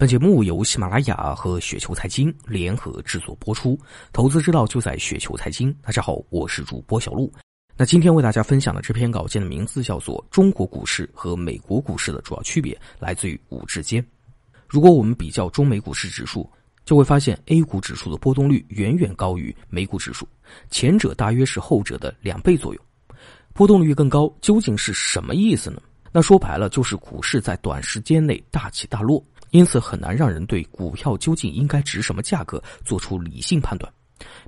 [0.00, 3.78] 本节目由喜马拉雅和雪球财经联合制作播出，
[4.14, 5.70] 投资之道就在雪球财经。
[5.82, 7.30] 大家好，我是主播小璐。
[7.76, 14.02] 那今天为大家分享的这篇稿件的名字叫做《中国股市和美国股市的主要区别》，来自于五志坚。
[14.66, 16.50] 如果我们比较中美股市指数，
[16.86, 20.26] 就会发现 A 股指数的波动率远远高于美股指数，
[20.70, 22.80] 前者大约是后者的两倍左右。
[23.52, 25.82] 波动率更高，究竟是什么意思呢？
[26.10, 29.22] 那说白了，就是股市在短时间内大起大落。
[29.50, 33.92] 因此很难让人对股票究竟应该值什么价格做出理性判断。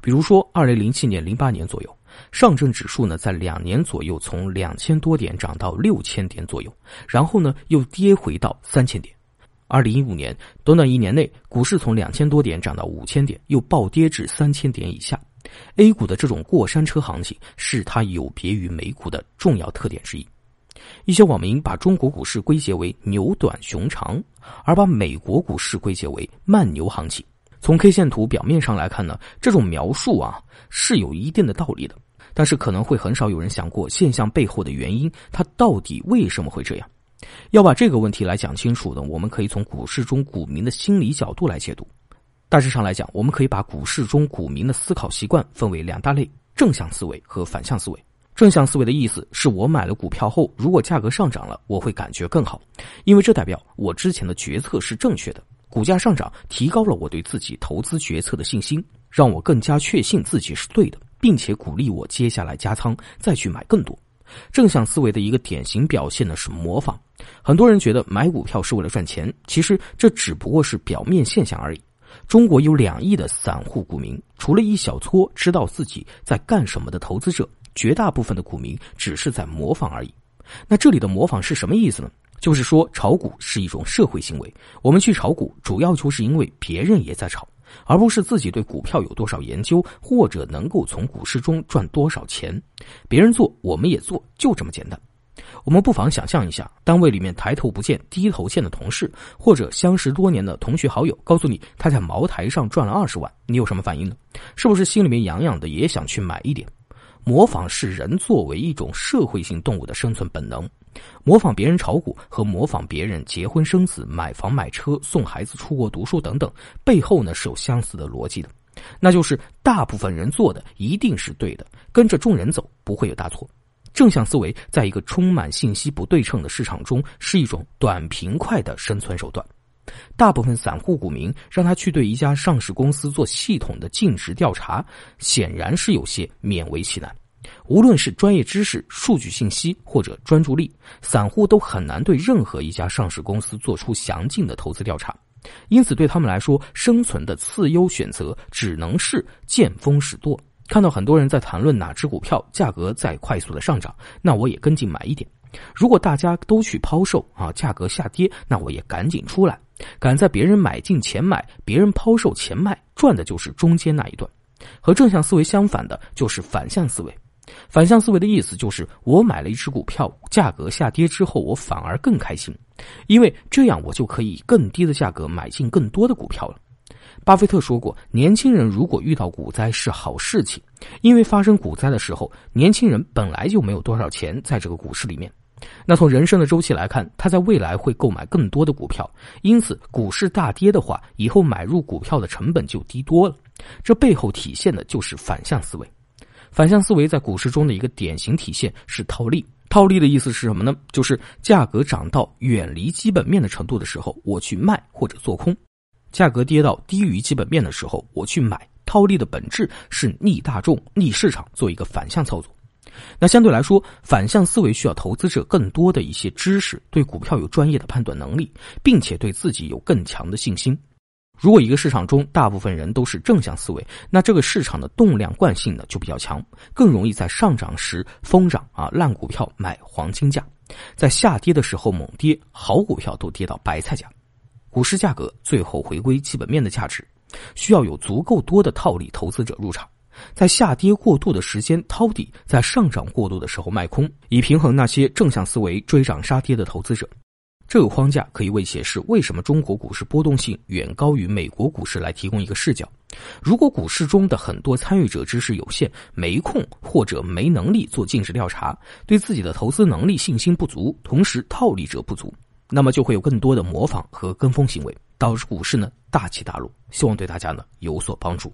[0.01, 1.99] 比如说，二零零七年、零八年左右，
[2.31, 6.73] 上证指数呢在两年左右从两千多点涨到六千点左右，
[7.09, 9.15] 然后呢又跌回到三千点。
[9.69, 15.19] 二零一五年，短短一年内，股市从两千多点涨到五千点，又暴跌至三千点以下。
[15.77, 20.27] A 股的这种过山车行情是它有别于美股的重要特点之一。
[21.05, 24.23] 一些网民把中国股市归结为牛短熊长，
[24.65, 27.25] 而把美国股市归结为慢牛行情。
[27.61, 31.95] 从 K 线图表面上来看呢，这种描述啊是有一定的道理的，
[32.35, 36.89] 但是可能会很少有人想过现象背后的原因，它到底为什么会这样？
[37.53, 41.87] 要把这个问题来讲清楚呢，我们可以从股市中股民的心理角度来解读。
[42.49, 48.05] 大致上来讲，我们可以把股市中股民的思考习惯分为两大类：正向思维和反向思维。
[48.35, 52.61] 正向思维的意思是我买了股票后，如果价格上涨了，我会感觉更好，
[53.05, 55.43] 因为这代表我之前的决策是正确的。
[55.69, 63.99] 股价上涨提高了我对自己投资决策的信心，让我更加确信自己是对的，并且鼓励我接下来加仓再去买更多。
[64.51, 66.99] 正向思维的一个典型表现呢是模仿。
[67.43, 71.81] 很多人觉得买股票是为了赚钱，其实这只不过是表面现象而已。
[72.29, 77.49] 中国有两亿的散户股民，除了一小撮知道自己在干什么的投资者。
[77.75, 80.13] 绝大部分的股民只是在模仿而已。
[80.67, 82.11] 那这里的模仿是什么意思呢？
[82.41, 87.47] 就是说炒股是一种社会行为，我们去炒股主要就是因为别人也在炒，
[87.87, 92.61] 而不是自己对股票有多少研究或者能够从股市中赚多少钱。
[93.09, 95.01] 别人做我们也做，就这么简单。
[95.65, 104.17] 我们不妨想象一下，单位里面抬头不见低头见的同事，或者相识多年的同学好友，告诉你他在茅台上赚了二十万，你有什么反应呢？
[104.57, 106.69] 是不是心里面痒痒的，也想去买一点？
[107.25, 110.69] 模仿是人作为一种社会性动物的生存本能，
[111.23, 116.53] 模仿别人炒股和模仿别人结婚生子、买房买车、送孩子出国读书等等，
[116.83, 118.49] 背后呢是有相似的逻辑的，
[118.99, 123.49] 那就是大部分人做的一定是对的，跟着众人走不会有大错。
[123.95, 129.45] 正向思维在一个充满信息不对称的市场中是一种短平快的生存手段。
[130.17, 134.85] 大部分散户股民让他去对一家上市公司做系统的尽职调查，
[135.19, 137.15] 显然是有些勉为其难。
[137.67, 145.15] 无论是专业知识、数据信息或者专注力，散户都很难对任何一家上市公司做出详尽的投资调查。
[145.69, 150.39] 因此，对他们来说，生存的次优选择只能是见风使舵。
[150.69, 155.29] 看到很多人在谈论哪只股票价格在快速的上涨，那我也跟进买一点。
[155.75, 159.59] 如果大家都去抛售啊，价格下跌，那我也赶紧出来，
[159.99, 164.29] 赶在别人买进前买，别人抛售前卖，赚的就是中间那一段。
[164.81, 167.13] 和正向思维相反的就是反向思维。
[167.69, 172.57] 反向思维的意思就是，我买了一只股票，价格下跌之后，我反而更开心，
[173.09, 176.57] 因为这样我就可以更低的价格买进更多的股票了。
[177.25, 180.63] 巴菲特说过，年轻人如果遇到股灾是好事情，
[181.01, 185.31] 因为发生股灾的时候，年轻人本来就没有多少钱在这个股市里面。
[185.87, 189.09] 那从人生的周期来看，他在未来会购买更多的股票，
[189.43, 193.37] 因此股市大跌的话，以后买入股票的成本就低多了。
[193.83, 195.91] 这背后体现的就是反向思维。
[196.51, 199.45] 反向思维在股市中的一个典型体现是套利。
[199.71, 200.75] 套利的意思是什么呢？
[200.91, 205.55] 就是价格涨到远离基本面的程度的时候，我去卖或者做空；
[206.11, 208.69] 价格跌到低于基本面的时候，我去买。
[208.85, 212.55] 套利的本质是逆大众、逆市场，做一个反向操作。
[213.19, 220.79] 那相对来说，反向思维需要投资者更多的一些知识，对股票有专业的判断能力，并且对自己有更强的信心。
[221.39, 230.47] 如果一个市场中大部分人都是正向思维，那这个市场的动量惯性呢就比较强，更容易在上涨时疯涨啊烂股票买黄金价，
[230.95, 234.09] 在下跌的时候猛跌，好股票都跌到白菜价。
[234.71, 237.05] 股市价格最后回归基本面的价值，
[237.57, 239.89] 需要有足够多的套利投资者入场。
[240.35, 247.09] 在下跌过度的时间掏底，在上涨过度的时候卖空，以平衡那些正向思维追涨杀跌的投资者。
[247.69, 252.87] 这个框架可以为解释为什么中国股市波动性远高于美国股市来提供一个视角。
[253.41, 262.35] 如果股市中的很多参与者知识有限，没空或者没能力做尽职调查，对自己的投资能力信心不足，同时套利者不足，
[262.69, 264.95] 那么就会有更多的模仿和跟风行为。
[265.19, 266.69] 导致股市呢大起大落。
[266.91, 268.53] 希望对大家呢有所帮助。